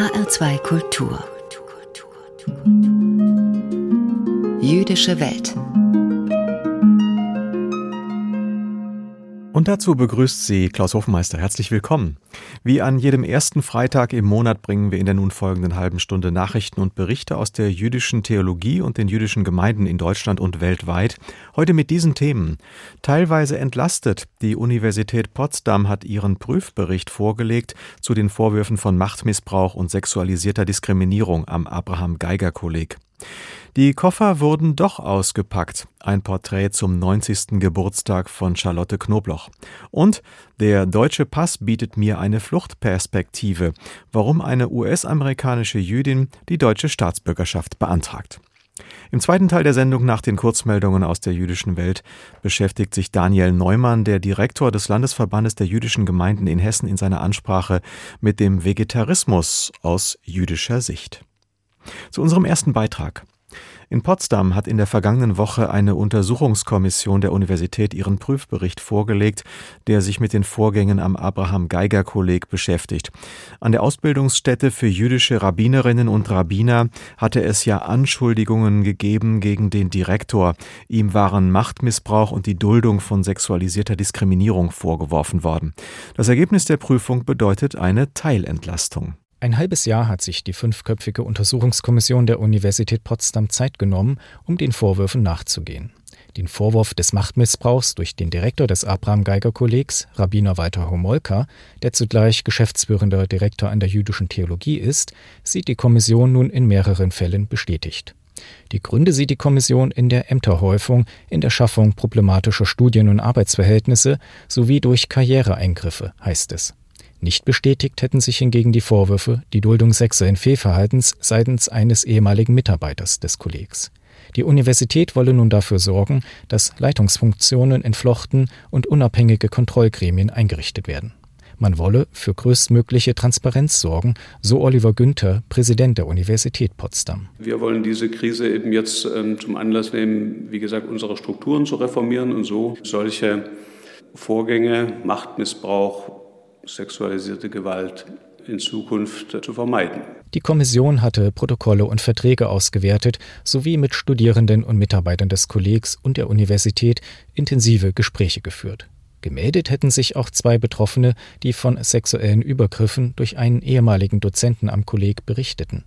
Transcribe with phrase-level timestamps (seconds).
[0.00, 1.18] HR2 Kultur.
[4.62, 5.54] Jüdische Welt.
[9.60, 11.36] Und dazu begrüßt sie Klaus Hofmeister.
[11.36, 12.16] Herzlich willkommen.
[12.64, 16.32] Wie an jedem ersten Freitag im Monat bringen wir in der nun folgenden halben Stunde
[16.32, 21.18] Nachrichten und Berichte aus der jüdischen Theologie und den jüdischen Gemeinden in Deutschland und weltweit.
[21.56, 22.56] Heute mit diesen Themen.
[23.02, 24.28] Teilweise entlastet.
[24.40, 31.46] Die Universität Potsdam hat ihren Prüfbericht vorgelegt zu den Vorwürfen von Machtmissbrauch und sexualisierter Diskriminierung
[31.46, 32.96] am Abraham Geiger Kolleg.
[33.76, 35.86] Die Koffer wurden doch ausgepackt.
[36.00, 37.60] Ein Porträt zum 90.
[37.60, 39.48] Geburtstag von Charlotte Knobloch.
[39.90, 40.22] Und
[40.58, 43.72] der deutsche Pass bietet mir eine Fluchtperspektive,
[44.10, 48.40] warum eine US-amerikanische Jüdin die deutsche Staatsbürgerschaft beantragt.
[49.12, 52.02] Im zweiten Teil der Sendung nach den Kurzmeldungen aus der jüdischen Welt
[52.42, 57.20] beschäftigt sich Daniel Neumann, der Direktor des Landesverbandes der jüdischen Gemeinden in Hessen, in seiner
[57.20, 57.82] Ansprache
[58.20, 61.24] mit dem Vegetarismus aus jüdischer Sicht.
[62.10, 63.24] Zu unserem ersten Beitrag.
[63.92, 69.42] In Potsdam hat in der vergangenen Woche eine Untersuchungskommission der Universität ihren Prüfbericht vorgelegt,
[69.88, 73.10] der sich mit den Vorgängen am Abraham Geiger Kolleg beschäftigt.
[73.58, 79.90] An der Ausbildungsstätte für jüdische Rabbinerinnen und Rabbiner hatte es ja Anschuldigungen gegeben gegen den
[79.90, 80.54] Direktor.
[80.86, 85.74] Ihm waren Machtmissbrauch und die Duldung von sexualisierter Diskriminierung vorgeworfen worden.
[86.14, 89.14] Das Ergebnis der Prüfung bedeutet eine Teilentlastung.
[89.42, 94.70] Ein halbes Jahr hat sich die fünfköpfige Untersuchungskommission der Universität Potsdam Zeit genommen, um den
[94.70, 95.92] Vorwürfen nachzugehen.
[96.36, 101.46] Den Vorwurf des Machtmissbrauchs durch den Direktor des Abraham Geiger Kollegs, Rabbiner Walter Homolka,
[101.82, 107.10] der zugleich geschäftsführender Direktor an der jüdischen Theologie ist, sieht die Kommission nun in mehreren
[107.10, 108.14] Fällen bestätigt.
[108.72, 114.18] Die Gründe sieht die Kommission in der Ämterhäufung, in der Schaffung problematischer Studien- und Arbeitsverhältnisse
[114.48, 116.74] sowie durch Karriereeingriffe, heißt es.
[117.22, 123.20] Nicht bestätigt hätten sich hingegen die Vorwürfe, die Duldung sexuellen Fehlverhaltens seitens eines ehemaligen Mitarbeiters
[123.20, 123.92] des Kollegs.
[124.36, 131.12] Die Universität wolle nun dafür sorgen, dass Leitungsfunktionen entflochten und unabhängige Kontrollgremien eingerichtet werden.
[131.58, 137.28] Man wolle für größtmögliche Transparenz sorgen, so Oliver Günther, Präsident der Universität Potsdam.
[137.38, 141.76] Wir wollen diese Krise eben jetzt ähm, zum Anlass nehmen, wie gesagt, unsere Strukturen zu
[141.76, 143.44] reformieren und so solche
[144.14, 146.19] Vorgänge, Machtmissbrauch,
[146.74, 148.06] sexualisierte Gewalt
[148.46, 150.02] in Zukunft zu vermeiden.
[150.34, 156.16] Die Kommission hatte Protokolle und Verträge ausgewertet sowie mit Studierenden und Mitarbeitern des Kollegs und
[156.16, 157.00] der Universität
[157.34, 158.88] intensive Gespräche geführt.
[159.22, 164.86] Gemeldet hätten sich auch zwei Betroffene, die von sexuellen Übergriffen durch einen ehemaligen Dozenten am
[164.86, 165.84] Kolleg berichteten.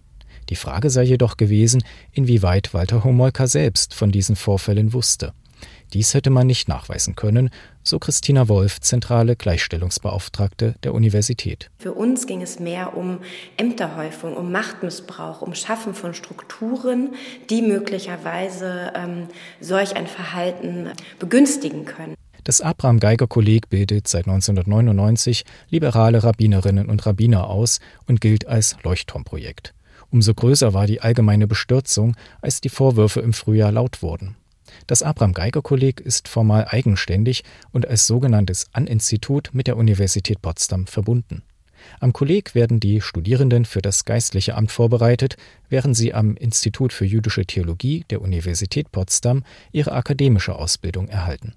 [0.49, 5.33] Die Frage sei jedoch gewesen, inwieweit Walter Homolka selbst von diesen Vorfällen wusste.
[5.93, 7.51] Dies hätte man nicht nachweisen können,
[7.83, 11.69] so Christina Wolf, zentrale Gleichstellungsbeauftragte der Universität.
[11.77, 13.19] Für uns ging es mehr um
[13.57, 17.13] Ämterhäufung, um Machtmissbrauch, um Schaffen von Strukturen,
[17.51, 19.27] die möglicherweise ähm,
[19.61, 20.89] solch ein Verhalten
[21.19, 22.15] begünstigen können.
[22.43, 28.77] Das Abraham Geiger Kolleg bildet seit 1999 liberale Rabbinerinnen und Rabbiner aus und gilt als
[28.83, 29.73] Leuchtturmprojekt.
[30.09, 34.35] Umso größer war die allgemeine Bestürzung, als die Vorwürfe im Frühjahr laut wurden.
[34.87, 40.87] Das Abraham Geiger Kolleg ist formal eigenständig und als sogenanntes An-Institut mit der Universität Potsdam
[40.87, 41.43] verbunden.
[41.99, 45.37] Am Kolleg werden die Studierenden für das geistliche Amt vorbereitet,
[45.69, 51.53] während sie am Institut für jüdische Theologie der Universität Potsdam ihre akademische Ausbildung erhalten.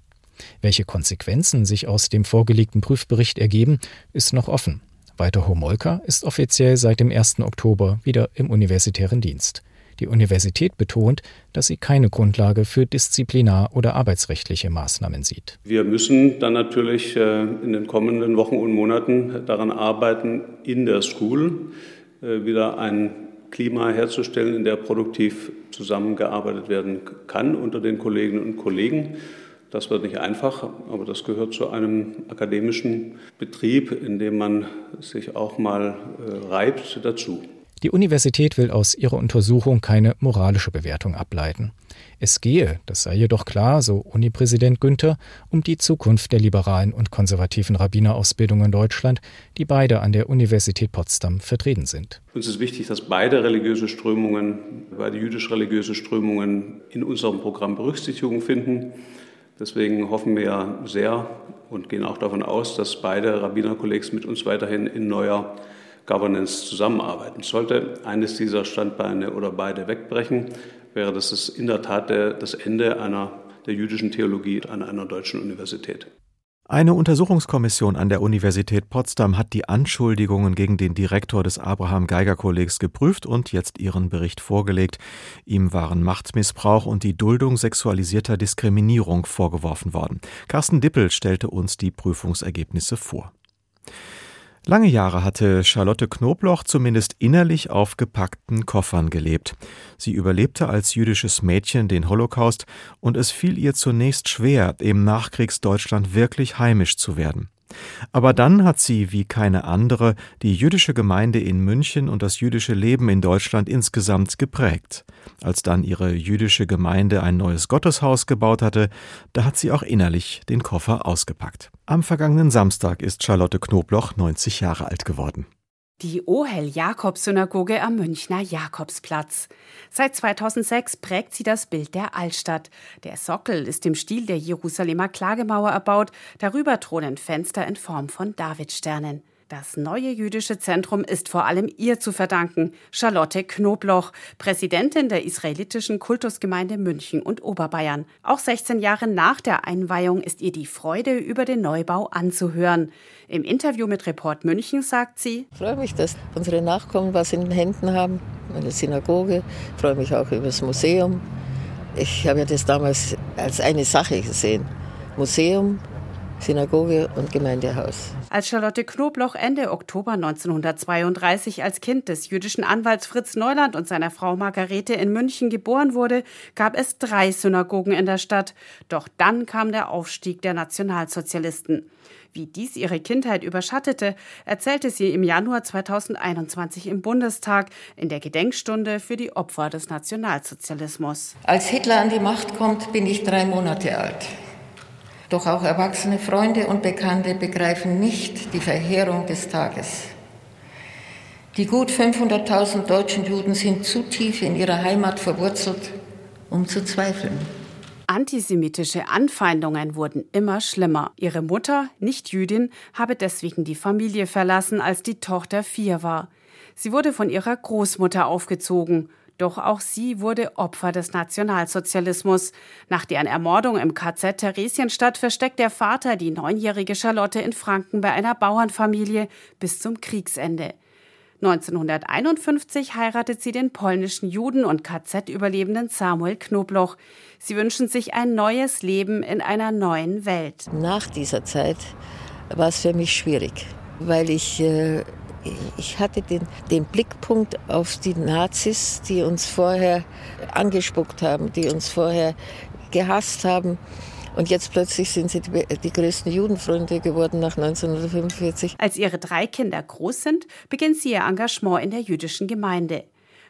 [0.61, 3.79] Welche Konsequenzen sich aus dem vorgelegten Prüfbericht ergeben,
[4.13, 4.81] ist noch offen.
[5.17, 7.39] Walter Homolka ist offiziell seit dem 1.
[7.39, 9.63] Oktober wieder im universitären Dienst.
[9.99, 11.21] Die Universität betont,
[11.53, 15.59] dass sie keine Grundlage für disziplinar- oder arbeitsrechtliche Maßnahmen sieht.
[15.63, 21.01] Wir müssen dann natürlich äh, in den kommenden Wochen und Monaten daran arbeiten, in der
[21.01, 21.71] School
[22.21, 23.11] äh, wieder ein
[23.51, 29.15] Klima herzustellen, in der produktiv zusammengearbeitet werden kann unter den Kolleginnen und Kollegen.
[29.69, 34.65] Das wird nicht einfach, aber das gehört zu einem akademischen Betrieb, in dem man
[35.01, 37.41] sich auch mal äh, reibt, dazu.
[37.83, 41.73] Die Universität will aus ihrer Untersuchung keine moralische Bewertung ableiten.
[42.19, 45.19] Es gehe, das sei jedoch klar, so Unipräsident Günther,
[45.51, 49.21] um die Zukunft der liberalen und konservativen Rabbinerausbildung in Deutschland,
[49.59, 52.19] die beide an der Universität Potsdam vertreten sind.
[52.33, 58.93] Uns ist wichtig, dass beide religiöse Strömungen, beide jüdisch-religiöse Strömungen in unserem Programm Berücksichtigung finden.
[59.59, 61.29] Deswegen hoffen wir sehr
[61.69, 65.55] und gehen auch davon aus, dass beide Rabbinerkollegs mit uns weiterhin in neuer
[66.07, 67.43] Governance zusammenarbeiten.
[67.43, 70.47] Sollte eines dieser Standbeine oder beide wegbrechen,
[70.93, 73.31] wäre das in der Tat das Ende einer,
[73.67, 76.07] der jüdischen Theologie an einer deutschen Universität.
[76.69, 82.35] Eine Untersuchungskommission an der Universität Potsdam hat die Anschuldigungen gegen den Direktor des Abraham Geiger
[82.35, 84.97] Kollegs geprüft und jetzt ihren Bericht vorgelegt.
[85.45, 90.19] Ihm waren Machtmissbrauch und die Duldung sexualisierter Diskriminierung vorgeworfen worden.
[90.49, 93.31] Carsten Dippel stellte uns die Prüfungsergebnisse vor.
[94.69, 99.55] Lange Jahre hatte Charlotte Knobloch zumindest innerlich auf gepackten Koffern gelebt.
[99.97, 102.65] Sie überlebte als jüdisches Mädchen den Holocaust
[102.99, 107.47] und es fiel ihr zunächst schwer, im Nachkriegsdeutschland wirklich heimisch zu werden.
[108.11, 112.73] Aber dann hat sie wie keine andere die jüdische Gemeinde in München und das jüdische
[112.73, 115.05] Leben in Deutschland insgesamt geprägt.
[115.41, 118.89] Als dann ihre jüdische Gemeinde ein neues Gotteshaus gebaut hatte,
[119.33, 121.71] da hat sie auch innerlich den Koffer ausgepackt.
[121.85, 125.45] Am vergangenen Samstag ist Charlotte Knobloch 90 Jahre alt geworden.
[126.03, 129.49] Die Ohel-Jakobs-Synagoge am Münchner Jakobsplatz.
[129.89, 132.69] Seit 2006 prägt sie das Bild der Altstadt.
[133.03, 138.35] Der Sockel ist im Stil der Jerusalemer Klagemauer erbaut, darüber thronen Fenster in Form von
[138.35, 139.23] Davidsternen.
[139.49, 142.73] Das neue jüdische Zentrum ist vor allem ihr zu verdanken.
[142.91, 148.03] Charlotte Knobloch, Präsidentin der israelitischen Kultusgemeinde München und Oberbayern.
[148.23, 152.91] Auch 16 Jahre nach der Einweihung ist ihr die Freude über den Neubau anzuhören.
[153.29, 157.39] Im Interview mit Report München sagt sie: Ich freue mich, dass unsere Nachkommen was in
[157.39, 158.19] den Händen haben,
[158.53, 159.43] eine Synagoge.
[159.75, 161.21] Ich freue mich auch über das Museum.
[161.95, 164.65] Ich habe ja das damals als eine Sache gesehen.
[165.15, 165.79] Museum,
[166.39, 168.11] Synagoge und Gemeindehaus.
[168.29, 174.11] Als Charlotte Knobloch Ende Oktober 1932 als Kind des jüdischen Anwalts Fritz Neuland und seiner
[174.11, 176.23] Frau Margarete in München geboren wurde,
[176.55, 178.53] gab es drei Synagogen in der Stadt.
[178.89, 181.89] Doch dann kam der Aufstieg der Nationalsozialisten.
[182.33, 188.99] Wie dies ihre Kindheit überschattete, erzählte sie im Januar 2021 im Bundestag in der Gedenkstunde
[188.99, 191.35] für die Opfer des Nationalsozialismus.
[191.43, 194.27] Als Hitler an die Macht kommt, bin ich drei Monate alt.
[195.29, 200.03] Doch auch erwachsene Freunde und Bekannte begreifen nicht die Verheerung des Tages.
[201.57, 205.91] Die gut 500.000 deutschen Juden sind zu tief in ihrer Heimat verwurzelt,
[206.49, 207.37] um zu zweifeln.
[208.05, 211.11] Antisemitische Anfeindungen wurden immer schlimmer.
[211.17, 216.29] Ihre Mutter, nicht Jüdin, habe deswegen die Familie verlassen, als die Tochter vier war.
[216.73, 219.09] Sie wurde von ihrer Großmutter aufgezogen.
[219.37, 222.53] Doch auch sie wurde Opfer des Nationalsozialismus.
[222.89, 228.11] Nach deren Ermordung im KZ Theresienstadt versteckt der Vater die neunjährige Charlotte in Franken bei
[228.11, 229.27] einer Bauernfamilie
[229.59, 230.73] bis zum Kriegsende.
[231.41, 236.97] 1951 heiratet sie den polnischen Juden und KZ-Überlebenden Samuel Knobloch.
[237.37, 240.65] Sie wünschen sich ein neues Leben in einer neuen Welt.
[240.73, 241.77] Nach dieser Zeit
[242.49, 243.67] war es für mich schwierig,
[243.99, 245.03] weil ich äh,
[245.77, 246.41] ich hatte den,
[246.71, 250.03] den Blickpunkt auf die Nazis, die uns vorher
[250.53, 252.35] angespuckt haben, die uns vorher
[252.91, 253.77] gehasst haben.
[254.35, 258.75] Und jetzt plötzlich sind sie die, die, größten Judenfreunde geworden nach 1945.
[258.77, 263.05] Als ihre drei Kinder groß sind, beginnt sie ihr Engagement in der jüdischen Gemeinde.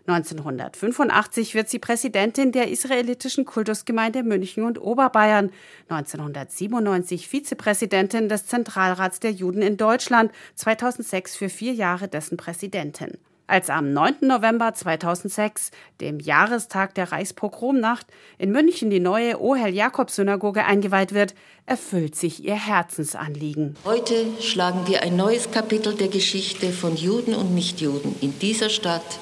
[0.07, 5.51] 1985 wird sie Präsidentin der israelitischen Kultusgemeinde München und Oberbayern,
[5.89, 13.17] 1997 Vizepräsidentin des Zentralrats der Juden in Deutschland, 2006 für vier Jahre dessen Präsidentin.
[13.47, 14.15] Als am 9.
[14.21, 15.71] November 2006,
[16.01, 18.05] dem Jahrestag der Reichspogromnacht,
[18.37, 21.33] in München die neue Ohel-Jakobs-Synagoge eingeweiht wird,
[21.65, 23.75] erfüllt sich ihr Herzensanliegen.
[23.85, 29.19] Heute schlagen wir ein neues Kapitel der Geschichte von Juden und Nichtjuden in dieser Stadt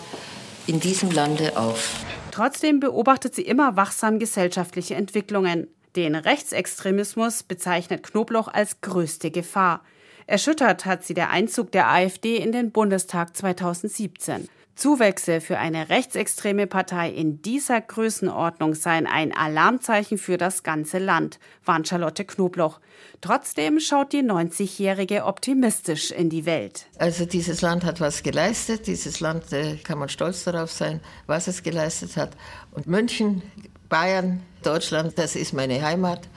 [0.68, 2.06] in diesem Lande auf.
[2.32, 5.68] Trotzdem beobachtet sie immer wachsam gesellschaftliche Entwicklungen.
[5.96, 9.82] Den Rechtsextremismus bezeichnet Knobloch als größte Gefahr.
[10.28, 14.50] Erschüttert hat sie der Einzug der AfD in den Bundestag 2017.
[14.75, 21.39] Zuwächse für eine rechtsextreme Partei in dieser Größenordnung seien ein Alarmzeichen für das ganze Land,
[21.63, 22.82] warnt Charlotte Knobloch.
[23.22, 26.88] Trotzdem schaut die 90-Jährige optimistisch in die Welt.
[27.00, 28.88] Also dieses Land hat was geleistet.
[28.88, 32.32] Dieses Land äh, kann man stolz darauf sein, was es geleistet hat.
[32.72, 33.41] Und München,
[33.88, 36.27] Bayern, Deutschland, das ist meine Heimat.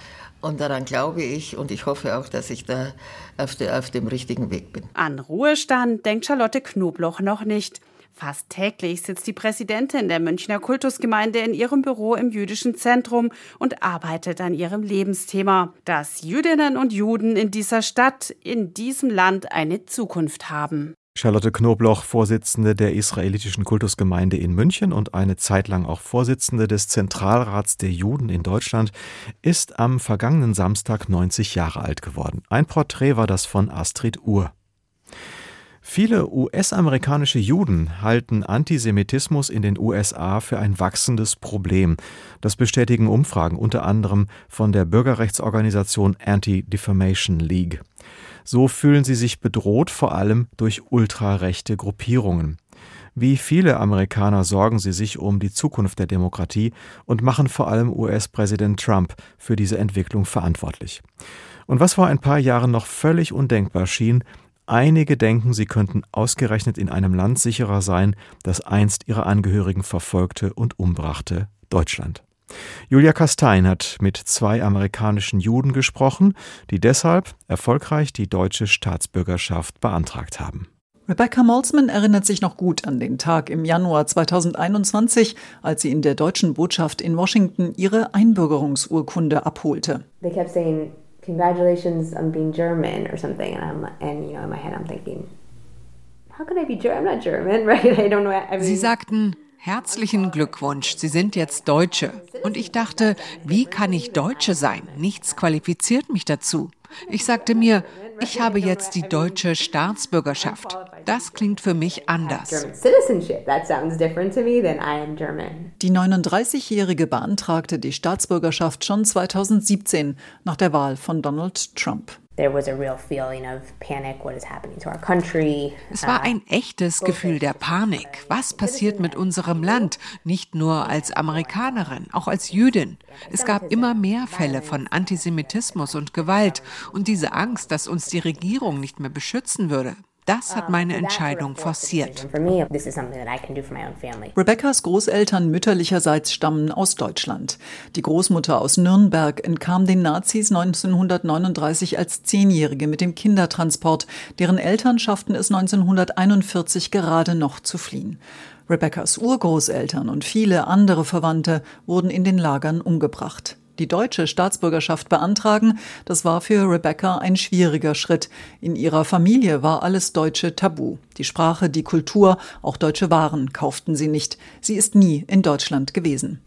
[0.40, 2.92] Und daran glaube ich und ich hoffe auch, dass ich da
[3.36, 4.84] auf, de, auf dem richtigen Weg bin.
[4.94, 7.80] An Ruhestand denkt Charlotte Knobloch noch nicht.
[8.18, 13.84] Fast täglich sitzt die Präsidentin der Münchner Kultusgemeinde in ihrem Büro im jüdischen Zentrum und
[13.84, 19.86] arbeitet an ihrem Lebensthema, dass Jüdinnen und Juden in dieser Stadt, in diesem Land eine
[19.86, 20.94] Zukunft haben.
[21.16, 26.88] Charlotte Knobloch, Vorsitzende der israelitischen Kultusgemeinde in München und eine Zeit lang auch Vorsitzende des
[26.88, 28.90] Zentralrats der Juden in Deutschland,
[29.42, 32.42] ist am vergangenen Samstag 90 Jahre alt geworden.
[32.48, 34.50] Ein Porträt war das von Astrid Uhr.
[35.90, 41.96] Viele US-amerikanische Juden halten Antisemitismus in den USA für ein wachsendes Problem.
[42.42, 47.80] Das bestätigen Umfragen unter anderem von der Bürgerrechtsorganisation Anti-Defamation League.
[48.44, 52.58] So fühlen sie sich bedroht vor allem durch ultrarechte Gruppierungen.
[53.14, 56.74] Wie viele Amerikaner sorgen sie sich um die Zukunft der Demokratie
[57.06, 61.00] und machen vor allem US-Präsident Trump für diese Entwicklung verantwortlich.
[61.66, 64.22] Und was vor ein paar Jahren noch völlig undenkbar schien,
[64.68, 70.52] Einige denken, sie könnten ausgerechnet in einem Land sicherer sein, das einst ihre Angehörigen verfolgte
[70.52, 72.22] und umbrachte, Deutschland.
[72.90, 76.34] Julia Kastein hat mit zwei amerikanischen Juden gesprochen,
[76.70, 80.68] die deshalb erfolgreich die deutsche Staatsbürgerschaft beantragt haben.
[81.08, 86.02] Rebecca Molzman erinnert sich noch gut an den Tag im Januar 2021, als sie in
[86.02, 90.04] der deutschen Botschaft in Washington ihre Einbürgerungsurkunde abholte.
[90.20, 90.92] They kept saying,
[91.28, 93.54] congratulations on being German or something.
[93.54, 95.20] And I'm and you know in my head I'm thinking,
[96.30, 96.98] how could I be German?
[96.98, 97.98] I'm not German, right?
[98.04, 98.32] I don't know.
[98.32, 102.12] I mean, Sie sagten Herzlichen Glückwunsch, Sie sind jetzt Deutsche.
[102.44, 104.82] Und ich dachte, wie kann ich Deutsche sein?
[104.96, 106.70] Nichts qualifiziert mich dazu.
[107.08, 107.84] Ich sagte mir,
[108.20, 110.76] ich habe jetzt die deutsche Staatsbürgerschaft.
[111.04, 112.66] Das klingt für mich anders.
[115.82, 122.12] Die 39-Jährige beantragte die Staatsbürgerschaft schon 2017 nach der Wahl von Donald Trump.
[125.90, 128.24] Es war ein echtes Gefühl der Panik.
[128.28, 129.98] Was passiert mit unserem Land?
[130.24, 132.96] Nicht nur als Amerikanerin, auch als Jüdin.
[133.32, 138.20] Es gab immer mehr Fälle von Antisemitismus und Gewalt und diese Angst, dass uns die
[138.20, 139.96] Regierung nicht mehr beschützen würde.
[140.28, 142.28] Das hat meine Entscheidung forciert.
[144.36, 147.58] Rebeccas Großeltern mütterlicherseits stammen aus Deutschland.
[147.96, 154.06] Die Großmutter aus Nürnberg entkam den Nazis 1939 als Zehnjährige mit dem Kindertransport.
[154.38, 158.18] Deren Eltern schafften es 1941 gerade noch zu fliehen.
[158.68, 165.78] Rebeccas Urgroßeltern und viele andere Verwandte wurden in den Lagern umgebracht die deutsche Staatsbürgerschaft beantragen,
[166.04, 168.28] das war für Rebecca ein schwieriger Schritt.
[168.60, 170.98] In ihrer Familie war alles Deutsche tabu.
[171.16, 174.38] Die Sprache, die Kultur, auch deutsche Waren kauften sie nicht.
[174.60, 176.40] Sie ist nie in Deutschland gewesen.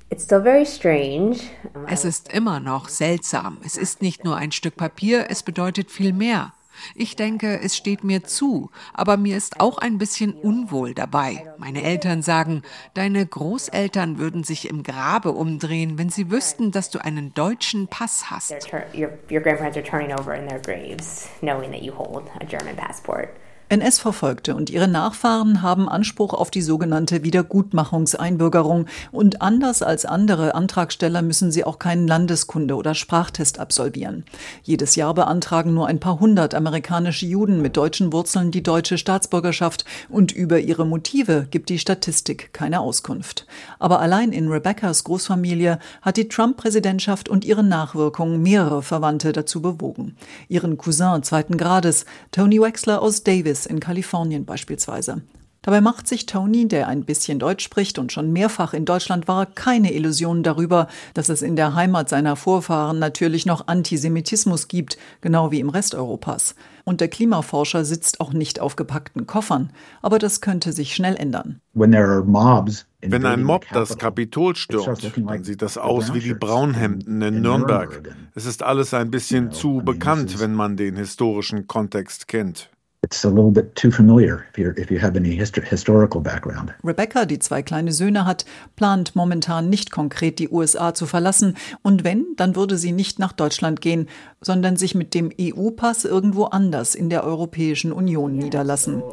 [1.88, 3.58] Es ist immer noch seltsam.
[3.66, 6.54] Es ist nicht nur ein Stück Papier, es bedeutet viel mehr.
[6.96, 11.46] Ich denke, es steht mir zu, aber mir ist auch ein bisschen unwohl dabei.
[11.58, 17.00] Meine Eltern sagen, deine Großeltern würden sich im Grabe umdrehen, wenn sie wüssten, dass du
[17.00, 18.56] einen deutschen Pass hast.
[18.94, 22.76] Your, your grandparents are turning over in their graves, knowing that you hold a German
[22.76, 23.30] passport.
[23.72, 31.22] NS-Verfolgte und ihre Nachfahren haben Anspruch auf die sogenannte Wiedergutmachungseinbürgerung und anders als andere Antragsteller
[31.22, 34.26] müssen sie auch keinen Landeskunde- oder Sprachtest absolvieren.
[34.62, 39.86] Jedes Jahr beantragen nur ein paar hundert amerikanische Juden mit deutschen Wurzeln die deutsche Staatsbürgerschaft
[40.10, 43.48] und über ihre Motive gibt die Statistik keine Auskunft.
[43.80, 50.18] Aber allein in Rebeccas Großfamilie hat die Trump-Präsidentschaft und ihre Nachwirkungen mehrere Verwandte dazu bewogen.
[50.50, 55.22] Ihren Cousin zweiten Grades, Tony Wexler aus Davis, in Kalifornien beispielsweise.
[55.64, 59.46] Dabei macht sich Tony, der ein bisschen Deutsch spricht und schon mehrfach in Deutschland war,
[59.46, 65.52] keine Illusionen darüber, dass es in der Heimat seiner Vorfahren natürlich noch Antisemitismus gibt, genau
[65.52, 66.56] wie im Rest Europas.
[66.84, 69.72] Und der Klimaforscher sitzt auch nicht auf gepackten Koffern.
[70.02, 71.62] Aber das könnte sich schnell ändern.
[71.74, 78.16] Wenn ein Mob das Kapitol stürmt, dann sieht das aus wie die Braunhemden in Nürnberg.
[78.34, 82.72] Es ist alles ein bisschen zu bekannt, wenn man den historischen Kontext kennt
[83.12, 86.74] it's a little bit too familiar if, you're, if you have any histor historical background.
[86.82, 88.46] Rebecca, die zwei kleine Söhne hat,
[88.78, 93.34] plant momentan nicht konkret die USA zu verlassen und wenn, dann würde sie nicht nach
[93.34, 94.08] Deutschland gehen,
[94.40, 99.04] sondern sich mit dem EU-Pass irgendwo anders in der Europäischen Union niederlassen.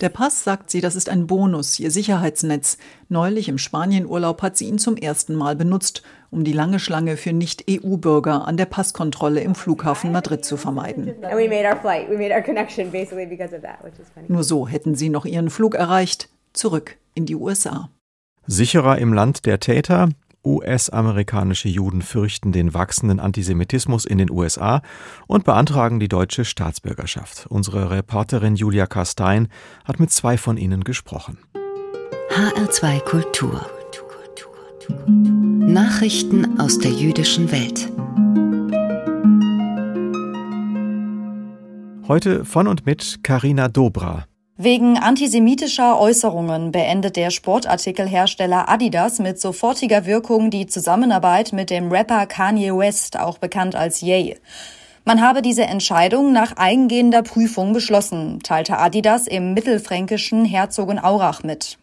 [0.00, 2.78] Der Pass, sagt sie, das ist ein Bonus, ihr Sicherheitsnetz.
[3.10, 7.32] Neulich im Spanienurlaub hat sie ihn zum ersten Mal benutzt um die lange Schlange für
[7.32, 11.14] Nicht-EU-Bürger an der Passkontrolle im Flughafen Madrid zu vermeiden.
[14.28, 17.88] Nur so hätten sie noch ihren Flug erreicht, zurück in die USA.
[18.46, 20.10] Sicherer im Land der Täter?
[20.44, 24.82] US-amerikanische Juden fürchten den wachsenden Antisemitismus in den USA
[25.26, 27.46] und beantragen die deutsche Staatsbürgerschaft.
[27.48, 29.48] Unsere Reporterin Julia Kastein
[29.84, 31.38] hat mit zwei von ihnen gesprochen.
[32.30, 33.66] HR2 Kultur.
[35.06, 37.90] Nachrichten aus der jüdischen Welt.
[42.06, 44.26] Heute von und mit Karina Dobra.
[44.56, 52.26] Wegen antisemitischer Äußerungen beendet der Sportartikelhersteller Adidas mit sofortiger Wirkung die Zusammenarbeit mit dem Rapper
[52.26, 54.36] Kanye West, auch bekannt als Ye.
[55.04, 61.78] Man habe diese Entscheidung nach eingehender Prüfung beschlossen, teilte Adidas im mittelfränkischen Herzogenaurach mit.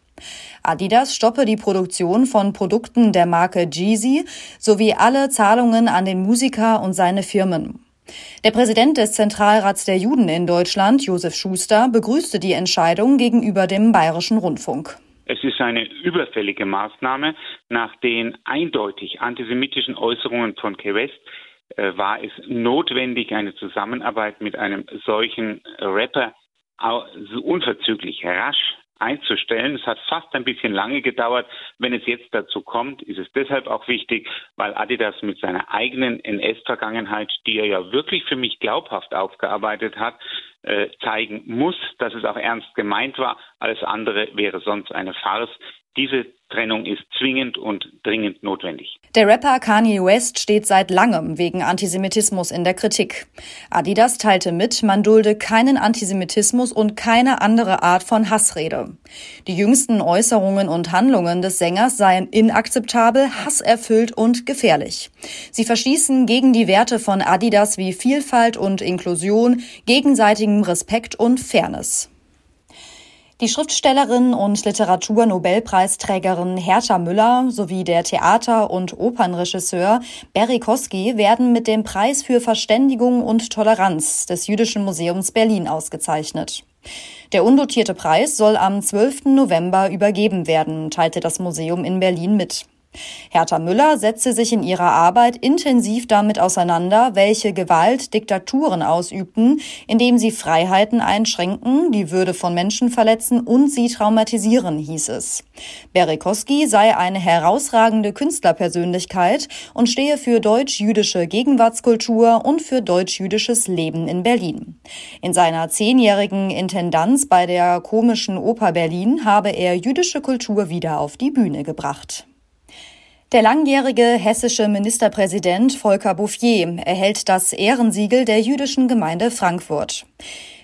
[0.62, 4.24] Adidas stoppe die Produktion von Produkten der Marke Jeezy
[4.58, 7.80] sowie alle Zahlungen an den Musiker und seine Firmen.
[8.44, 13.92] Der Präsident des Zentralrats der Juden in Deutschland, Josef Schuster, begrüßte die Entscheidung gegenüber dem
[13.92, 14.96] Bayerischen Rundfunk.
[15.24, 17.34] Es ist eine überfällige Maßnahme.
[17.68, 21.18] Nach den eindeutig antisemitischen Äußerungen von Key West
[21.76, 26.32] äh, war es notwendig, eine Zusammenarbeit mit einem solchen Rapper
[27.42, 29.76] unverzüglich rasch einzustellen.
[29.76, 31.46] Es hat fast ein bisschen lange gedauert.
[31.78, 36.20] Wenn es jetzt dazu kommt, ist es deshalb auch wichtig, weil Adidas mit seiner eigenen
[36.20, 40.14] NS-Vergangenheit, die er ja wirklich für mich glaubhaft aufgearbeitet hat,
[40.62, 43.38] äh, zeigen muss, dass es auch ernst gemeint war.
[43.58, 45.50] Alles andere wäre sonst eine Farce.
[45.96, 49.00] Diese Trennung ist zwingend und dringend notwendig.
[49.14, 53.26] Der Rapper Kanye West steht seit langem wegen Antisemitismus in der Kritik.
[53.70, 58.96] Adidas teilte mit, man dulde keinen Antisemitismus und keine andere Art von Hassrede.
[59.48, 65.10] Die jüngsten Äußerungen und Handlungen des Sängers seien inakzeptabel, hasserfüllt und gefährlich.
[65.50, 72.10] Sie verschließen gegen die Werte von Adidas wie Vielfalt und Inklusion, gegenseitigem Respekt und Fairness.
[73.42, 80.00] Die Schriftstellerin und Literaturnobelpreisträgerin Hertha Müller sowie der Theater- und Opernregisseur
[80.32, 86.64] Barry Kosky werden mit dem Preis für Verständigung und Toleranz des Jüdischen Museums Berlin ausgezeichnet.
[87.32, 89.26] Der undotierte Preis soll am 12.
[89.26, 92.64] November übergeben werden, teilte das Museum in Berlin mit.
[93.30, 100.18] Hertha Müller setzte sich in ihrer Arbeit intensiv damit auseinander, welche Gewalt Diktaturen ausübten, indem
[100.18, 105.44] sie Freiheiten einschränken, die Würde von Menschen verletzen und sie traumatisieren, hieß es.
[105.92, 114.22] Berikowski sei eine herausragende Künstlerpersönlichkeit und stehe für deutsch-jüdische Gegenwartskultur und für deutsch-jüdisches Leben in
[114.22, 114.80] Berlin.
[115.22, 121.16] In seiner zehnjährigen Intendanz bei der Komischen Oper Berlin habe er jüdische Kultur wieder auf
[121.16, 122.26] die Bühne gebracht.
[123.32, 130.06] Der langjährige hessische Ministerpräsident Volker Bouffier erhält das Ehrensiegel der jüdischen Gemeinde Frankfurt.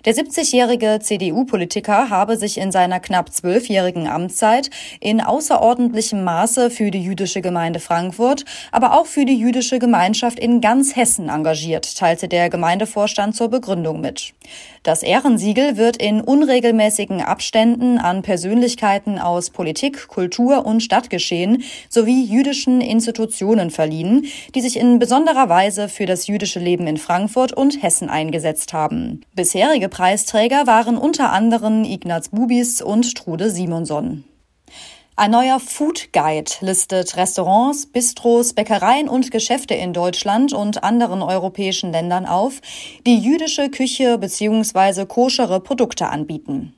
[0.05, 4.69] Der 70-jährige CDU-Politiker habe sich in seiner knapp zwölfjährigen Amtszeit
[4.99, 10.61] in außerordentlichem Maße für die jüdische Gemeinde Frankfurt, aber auch für die jüdische Gemeinschaft in
[10.61, 14.35] ganz Hessen engagiert, teilte der Gemeindevorstand zur Begründung mit.
[14.83, 22.81] Das Ehrensiegel wird in unregelmäßigen Abständen an Persönlichkeiten aus Politik, Kultur und Stadtgeschehen sowie jüdischen
[22.81, 28.09] Institutionen verliehen, die sich in besonderer Weise für das jüdische Leben in Frankfurt und Hessen
[28.09, 29.21] eingesetzt haben.
[29.37, 34.24] Bisherige Preisträger waren unter anderem Ignaz Bubis und Trude Simonson.
[35.16, 41.92] Ein neuer Food Guide listet Restaurants, Bistros, Bäckereien und Geschäfte in Deutschland und anderen europäischen
[41.92, 42.62] Ländern auf,
[43.07, 45.05] die jüdische Küche bzw.
[45.05, 46.72] koschere Produkte anbieten.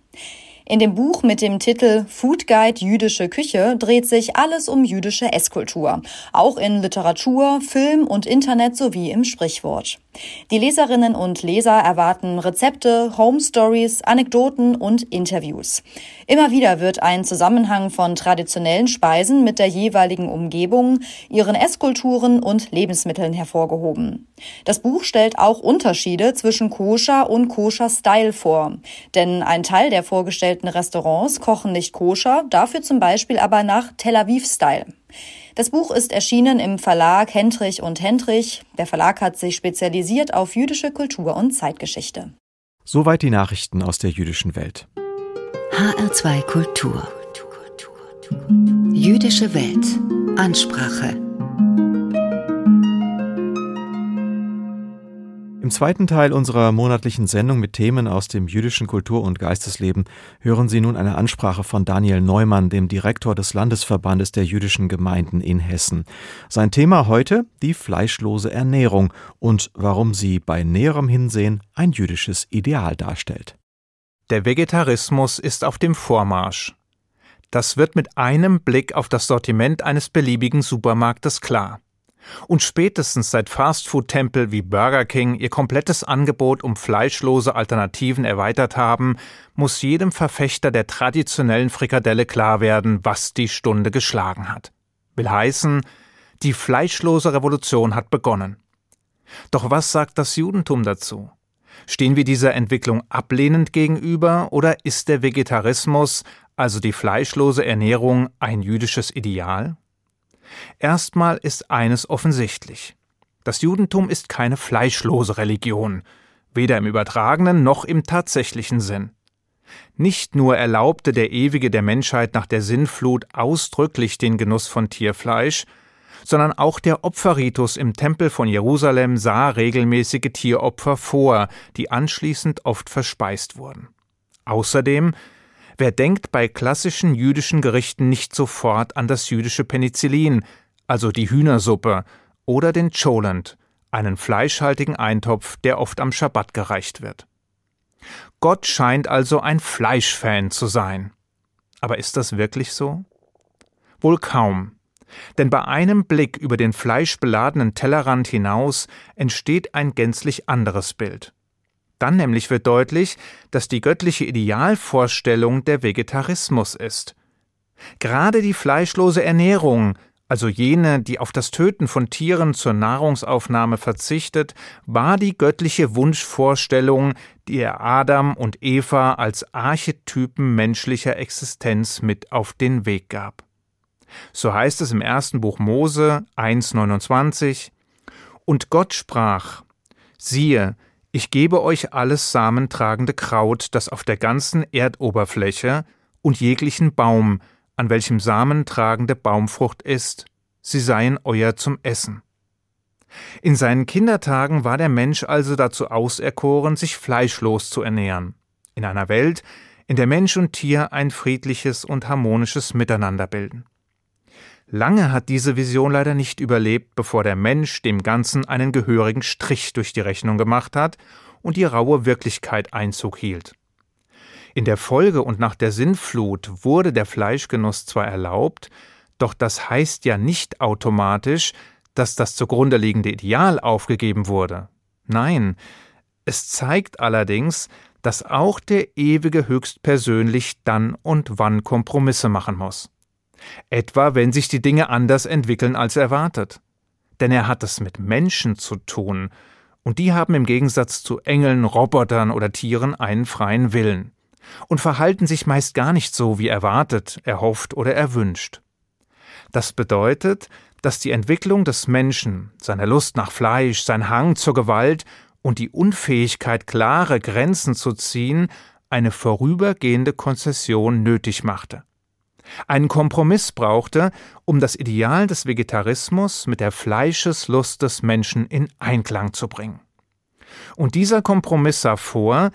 [0.67, 5.31] In dem Buch mit dem Titel Food Guide Jüdische Küche dreht sich alles um jüdische
[5.31, 6.01] Esskultur,
[6.33, 9.99] auch in Literatur, Film und Internet sowie im Sprichwort.
[10.51, 15.83] Die Leserinnen und Leser erwarten Rezepte, Home Stories, Anekdoten und Interviews.
[16.27, 22.71] Immer wieder wird ein Zusammenhang von traditionellen Speisen mit der jeweiligen Umgebung, ihren Esskulturen und
[22.71, 24.27] Lebensmitteln hervorgehoben.
[24.65, 28.79] Das Buch stellt auch Unterschiede zwischen Koscher und Koscher Style vor,
[29.15, 34.17] denn ein Teil der vorgestellten Restaurants kochen nicht koscher, dafür zum Beispiel aber nach Tel
[34.17, 34.87] Aviv Style.
[35.55, 38.63] Das Buch ist erschienen im Verlag Hendrich und Hendrich.
[38.77, 42.33] Der Verlag hat sich spezialisiert auf jüdische Kultur und Zeitgeschichte.
[42.85, 44.89] Soweit die Nachrichten aus der jüdischen Welt.
[45.77, 47.03] HR2 Kultur.
[48.93, 49.85] Jüdische Welt.
[50.39, 51.17] Ansprache.
[55.61, 60.05] Im zweiten Teil unserer monatlichen Sendung mit Themen aus dem jüdischen Kultur- und Geistesleben
[60.39, 65.41] hören Sie nun eine Ansprache von Daniel Neumann, dem Direktor des Landesverbandes der jüdischen Gemeinden
[65.41, 66.05] in Hessen.
[66.49, 72.95] Sein Thema heute die fleischlose Ernährung und warum sie bei näherem Hinsehen ein jüdisches Ideal
[72.95, 73.57] darstellt.
[74.31, 76.75] Der Vegetarismus ist auf dem Vormarsch.
[77.51, 81.81] Das wird mit einem Blick auf das Sortiment eines beliebigen Supermarktes klar.
[82.49, 89.17] Und spätestens seit Fastfood-Tempel wie Burger King ihr komplettes Angebot um fleischlose Alternativen erweitert haben,
[89.55, 94.73] muss jedem Verfechter der traditionellen Frikadelle klar werden, was die Stunde geschlagen hat.
[95.17, 95.83] Will heißen,
[96.43, 98.57] die fleischlose Revolution hat begonnen.
[99.51, 101.31] Doch was sagt das Judentum dazu?
[101.87, 106.25] Stehen wir dieser Entwicklung ablehnend gegenüber oder ist der Vegetarismus,
[106.57, 109.77] also die fleischlose Ernährung, ein jüdisches Ideal?
[110.79, 112.97] Erstmal ist eines offensichtlich.
[113.45, 116.03] Das Judentum ist keine fleischlose Religion,
[116.55, 119.11] weder im übertragenen noch im tatsächlichen Sinn.
[119.97, 125.65] Nicht nur erlaubte der Ewige der Menschheit nach der Sinnflut ausdrücklich den Genuss von Tierfleisch,
[126.25, 132.91] sondern auch der Opferritus im Tempel von Jerusalem sah regelmäßige Tieropfer vor, die anschließend oft
[132.91, 133.89] verspeist wurden.
[134.45, 135.15] Außerdem,
[135.79, 140.45] wer denkt bei klassischen jüdischen Gerichten nicht sofort an das jüdische Penicillin,
[140.87, 142.05] also die Hühnersuppe,
[142.47, 143.57] oder den Cholent,
[143.91, 147.27] einen fleischhaltigen Eintopf, der oft am Schabbat gereicht wird.
[148.41, 151.13] Gott scheint also ein Fleischfan zu sein.
[151.81, 153.05] Aber ist das wirklich so?
[154.01, 154.73] Wohl kaum.
[155.39, 161.33] Denn bei einem Blick über den fleischbeladenen Tellerrand hinaus entsteht ein gänzlich anderes Bild.
[161.99, 163.17] Dann nämlich wird deutlich,
[163.51, 167.15] dass die göttliche Idealvorstellung der Vegetarismus ist.
[167.99, 169.97] Gerade die fleischlose Ernährung,
[170.29, 174.55] also jene, die auf das Töten von Tieren zur Nahrungsaufnahme verzichtet,
[174.87, 177.15] war die göttliche Wunschvorstellung,
[177.47, 183.45] die er Adam und Eva als Archetypen menschlicher Existenz mit auf den Weg gab.
[184.33, 187.71] So heißt es im ersten Buch Mose 1,29
[188.45, 189.63] Und Gott sprach:
[190.19, 190.77] Siehe,
[191.13, 195.85] ich gebe euch alles samentragende Kraut, das auf der ganzen Erdoberfläche,
[196.23, 197.41] und jeglichen Baum,
[197.77, 200.25] an welchem samentragende Baumfrucht ist,
[200.63, 202.23] sie seien euer zum Essen.
[203.43, 208.35] In seinen Kindertagen war der Mensch also dazu auserkoren, sich fleischlos zu ernähren,
[208.75, 209.43] in einer Welt,
[209.87, 213.67] in der Mensch und Tier ein friedliches und harmonisches Miteinander bilden.
[214.77, 219.73] Lange hat diese Vision leider nicht überlebt, bevor der Mensch dem Ganzen einen gehörigen Strich
[219.73, 220.99] durch die Rechnung gemacht hat
[221.43, 223.55] und die raue Wirklichkeit Einzug hielt.
[224.53, 228.69] In der Folge und nach der Sinnflut wurde der Fleischgenuss zwar erlaubt,
[229.19, 231.53] doch das heißt ja nicht automatisch,
[231.95, 234.71] dass das zugrunde liegende Ideal aufgegeben wurde.
[235.07, 235.55] Nein,
[236.25, 237.69] es zeigt allerdings,
[238.03, 242.91] dass auch der Ewige höchstpersönlich dann und wann Kompromisse machen muss.
[243.71, 246.61] Etwa wenn sich die Dinge anders entwickeln als erwartet.
[247.21, 249.31] Denn er hat es mit Menschen zu tun,
[249.83, 254.13] und die haben im Gegensatz zu Engeln, Robotern oder Tieren einen freien Willen
[254.69, 258.61] und verhalten sich meist gar nicht so, wie erwartet, erhofft oder erwünscht.
[259.53, 260.49] Das bedeutet,
[260.83, 265.05] dass die Entwicklung des Menschen, seine Lust nach Fleisch, sein Hang zur Gewalt
[265.43, 268.49] und die Unfähigkeit, klare Grenzen zu ziehen,
[268.91, 271.85] eine vorübergehende Konzession nötig machte.
[272.67, 274.11] Einen Kompromiss brauchte,
[274.45, 279.81] um das Ideal des Vegetarismus mit der Fleischeslust des Menschen in Einklang zu bringen.
[280.77, 282.51] Und dieser Kompromiss sah vor,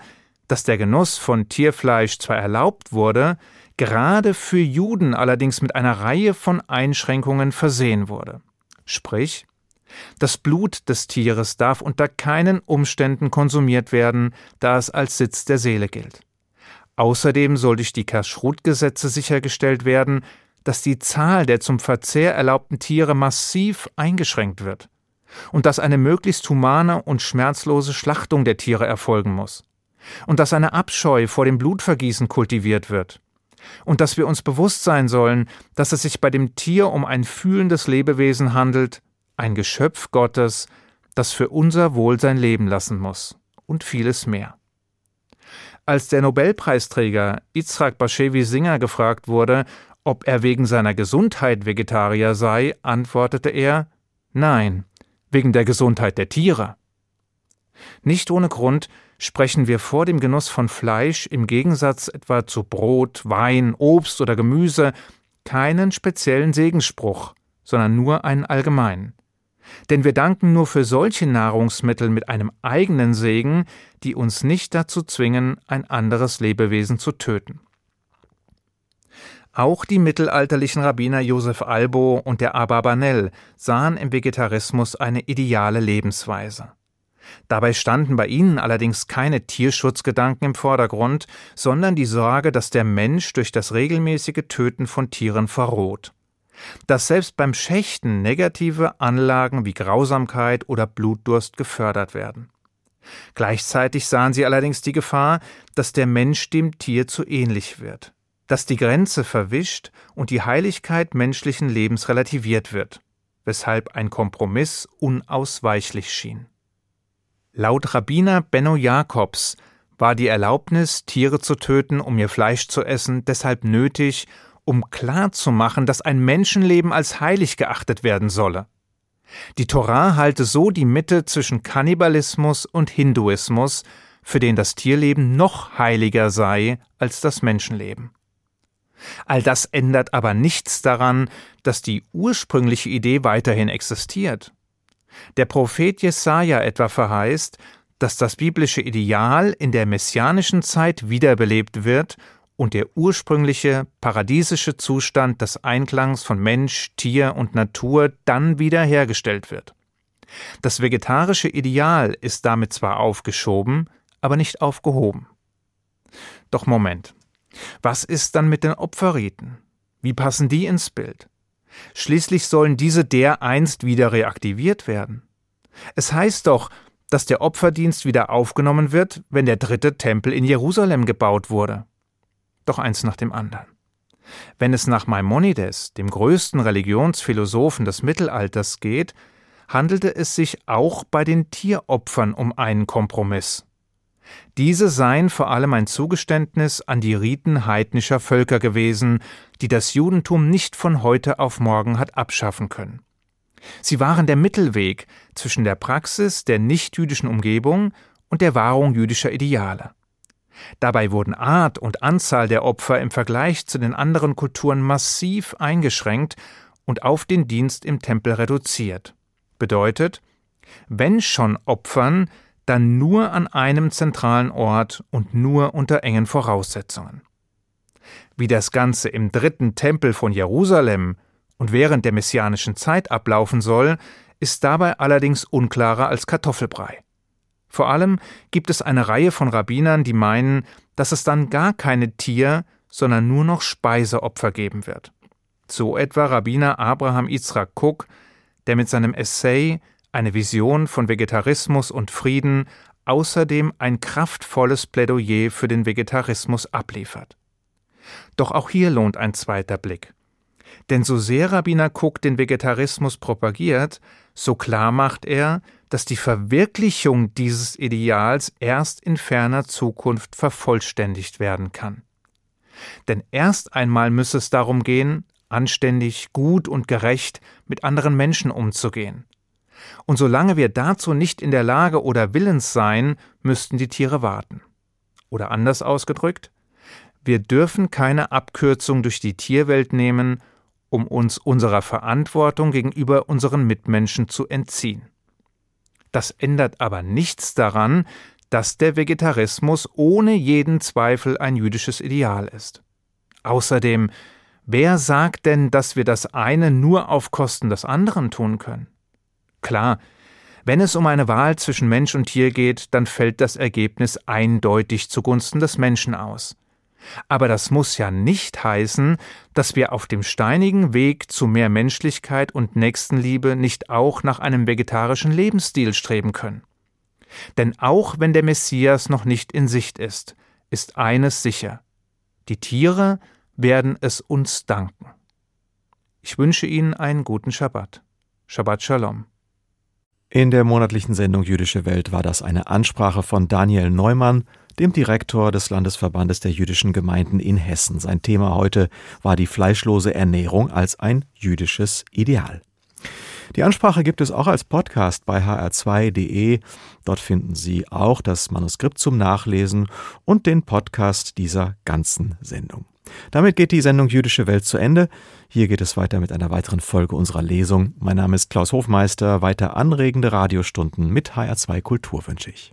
[0.48, 3.38] dass der Genuss von Tierfleisch zwar erlaubt wurde,
[3.76, 8.40] gerade für Juden allerdings mit einer Reihe von Einschränkungen versehen wurde.
[8.84, 9.46] Sprich,
[10.18, 15.58] das Blut des Tieres darf unter keinen Umständen konsumiert werden, da es als Sitz der
[15.58, 16.20] Seele gilt.
[17.00, 20.22] Außerdem soll durch die Kashrut-Gesetze sichergestellt werden,
[20.64, 24.90] dass die Zahl der zum Verzehr erlaubten Tiere massiv eingeschränkt wird
[25.50, 29.64] und dass eine möglichst humane und schmerzlose Schlachtung der Tiere erfolgen muss
[30.26, 33.22] und dass eine Abscheu vor dem Blutvergießen kultiviert wird
[33.86, 37.24] und dass wir uns bewusst sein sollen, dass es sich bei dem Tier um ein
[37.24, 39.00] fühlendes Lebewesen handelt,
[39.38, 40.66] ein Geschöpf Gottes,
[41.14, 44.59] das für unser Wohl sein Leben lassen muss und vieles mehr.
[45.90, 49.64] Als der Nobelpreisträger Yitzhak Bashevi Singer gefragt wurde,
[50.04, 53.88] ob er wegen seiner Gesundheit Vegetarier sei, antwortete er
[54.32, 54.84] Nein,
[55.32, 56.76] wegen der Gesundheit der Tiere.
[58.04, 63.22] Nicht ohne Grund sprechen wir vor dem Genuss von Fleisch im Gegensatz etwa zu Brot,
[63.24, 64.92] Wein, Obst oder Gemüse
[65.44, 69.14] keinen speziellen Segensspruch, sondern nur einen allgemeinen.
[69.88, 73.64] Denn wir danken nur für solche Nahrungsmittel mit einem eigenen Segen,
[74.02, 77.60] die uns nicht dazu zwingen, ein anderes Lebewesen zu töten.
[79.52, 86.72] Auch die mittelalterlichen Rabbiner Josef Albo und der Abarbanel sahen im Vegetarismus eine ideale Lebensweise.
[87.48, 93.32] Dabei standen bei ihnen allerdings keine Tierschutzgedanken im Vordergrund, sondern die Sorge, dass der Mensch
[93.32, 96.12] durch das regelmäßige Töten von Tieren verroht.
[96.86, 102.50] Dass selbst beim Schächten negative Anlagen wie Grausamkeit oder Blutdurst gefördert werden.
[103.34, 105.40] Gleichzeitig sahen sie allerdings die Gefahr,
[105.74, 108.12] dass der Mensch dem Tier zu ähnlich wird,
[108.46, 113.00] dass die Grenze verwischt und die Heiligkeit menschlichen Lebens relativiert wird,
[113.44, 116.46] weshalb ein Kompromiss unausweichlich schien.
[117.52, 119.56] Laut Rabbiner Benno Jakobs
[119.98, 124.26] war die Erlaubnis, Tiere zu töten, um ihr Fleisch zu essen, deshalb nötig,
[124.70, 128.68] um klarzumachen, dass ein Menschenleben als heilig geachtet werden solle.
[129.58, 133.82] Die Torah halte so die Mitte zwischen Kannibalismus und Hinduismus,
[134.22, 138.12] für den das Tierleben noch heiliger sei als das Menschenleben.
[139.26, 141.28] All das ändert aber nichts daran,
[141.64, 144.52] dass die ursprüngliche Idee weiterhin existiert.
[145.36, 147.58] Der Prophet Jesaja etwa verheißt,
[147.98, 152.16] dass das biblische Ideal in der messianischen Zeit wiederbelebt wird
[152.60, 159.74] und der ursprüngliche paradiesische Zustand des Einklangs von Mensch, Tier und Natur dann wiederhergestellt wird.
[160.60, 163.88] Das vegetarische Ideal ist damit zwar aufgeschoben,
[164.20, 165.26] aber nicht aufgehoben.
[166.50, 167.14] Doch Moment.
[167.80, 169.56] Was ist dann mit den Opferriten?
[170.02, 171.30] Wie passen die ins Bild?
[171.94, 175.22] Schließlich sollen diese dereinst wieder reaktiviert werden.
[175.94, 176.68] Es heißt doch,
[177.08, 181.86] dass der Opferdienst wieder aufgenommen wird, wenn der dritte Tempel in Jerusalem gebaut wurde.
[182.70, 183.66] Doch eins nach dem anderen.
[184.60, 189.12] Wenn es nach Maimonides, dem größten Religionsphilosophen des Mittelalters, geht,
[189.66, 193.66] handelte es sich auch bei den Tieropfern um einen Kompromiss.
[194.56, 199.18] Diese seien vor allem ein Zugeständnis an die Riten heidnischer Völker gewesen,
[199.60, 203.02] die das Judentum nicht von heute auf morgen hat abschaffen können.
[203.82, 207.92] Sie waren der Mittelweg zwischen der Praxis der nichtjüdischen Umgebung
[208.28, 209.90] und der Wahrung jüdischer Ideale.
[210.78, 216.36] Dabei wurden Art und Anzahl der Opfer im Vergleich zu den anderen Kulturen massiv eingeschränkt
[216.84, 219.14] und auf den Dienst im Tempel reduziert.
[219.58, 220.22] Bedeutet,
[220.88, 222.30] wenn schon Opfern,
[222.66, 227.22] dann nur an einem zentralen Ort und nur unter engen Voraussetzungen.
[228.36, 231.16] Wie das Ganze im dritten Tempel von Jerusalem
[231.58, 233.98] und während der messianischen Zeit ablaufen soll,
[234.38, 237.02] ist dabei allerdings unklarer als Kartoffelbrei.
[237.70, 238.18] Vor allem
[238.50, 243.28] gibt es eine Reihe von Rabbinern, die meinen, dass es dann gar keine Tier, sondern
[243.28, 245.12] nur noch Speiseopfer geben wird.
[245.68, 248.08] So etwa Rabbiner Abraham Yitzhak Cook,
[248.66, 249.80] der mit seinem Essay
[250.12, 252.66] eine Vision von Vegetarismus und Frieden,
[253.04, 257.36] außerdem ein kraftvolles Plädoyer für den Vegetarismus abliefert.
[258.36, 260.12] Doch auch hier lohnt ein zweiter Blick.
[260.88, 264.00] Denn so sehr Rabbiner Cook den Vegetarismus propagiert,
[264.34, 271.72] so klar macht er, dass die Verwirklichung dieses Ideals erst in ferner Zukunft vervollständigt werden
[271.72, 272.02] kann.
[273.08, 279.26] Denn erst einmal müsse es darum gehen, anständig, gut und gerecht mit anderen Menschen umzugehen.
[280.06, 284.62] Und solange wir dazu nicht in der Lage oder willens seien, müssten die Tiere warten.
[285.28, 286.50] Oder anders ausgedrückt,
[287.24, 290.40] wir dürfen keine Abkürzung durch die Tierwelt nehmen,
[290.88, 295.02] um uns unserer Verantwortung gegenüber unseren Mitmenschen zu entziehen.
[296.12, 298.06] Das ändert aber nichts daran,
[298.50, 302.82] dass der Vegetarismus ohne jeden Zweifel ein jüdisches Ideal ist.
[303.42, 304.10] Außerdem,
[304.66, 308.88] wer sagt denn, dass wir das eine nur auf Kosten des anderen tun können?
[309.62, 309.98] Klar,
[310.64, 315.10] wenn es um eine Wahl zwischen Mensch und Tier geht, dann fällt das Ergebnis eindeutig
[315.10, 316.56] zugunsten des Menschen aus.
[317.28, 319.16] Aber das muss ja nicht heißen,
[319.54, 324.66] dass wir auf dem steinigen Weg zu mehr Menschlichkeit und Nächstenliebe nicht auch nach einem
[324.66, 326.62] vegetarischen Lebensstil streben können.
[327.56, 330.36] Denn auch wenn der Messias noch nicht in Sicht ist,
[330.70, 331.82] ist eines sicher.
[332.48, 333.20] Die Tiere
[333.56, 335.06] werden es uns danken.
[336.22, 338.02] Ich wünsche Ihnen einen guten Schabbat.
[338.46, 339.26] Shabbat Shalom.
[340.28, 344.44] In der monatlichen Sendung Jüdische Welt war das eine Ansprache von Daniel Neumann,
[344.78, 347.98] dem Direktor des Landesverbandes der jüdischen Gemeinden in Hessen.
[347.98, 348.88] Sein Thema heute
[349.22, 352.62] war die fleischlose Ernährung als ein jüdisches Ideal.
[353.56, 356.60] Die Ansprache gibt es auch als Podcast bei hr2.de.
[357.04, 359.88] Dort finden Sie auch das Manuskript zum Nachlesen
[360.24, 362.84] und den Podcast dieser ganzen Sendung.
[363.32, 365.08] Damit geht die Sendung Jüdische Welt zu Ende.
[365.48, 367.94] Hier geht es weiter mit einer weiteren Folge unserer Lesung.
[367.98, 369.42] Mein Name ist Klaus Hofmeister.
[369.42, 372.72] Weiter anregende Radiostunden mit HR2 Kultur wünsche ich.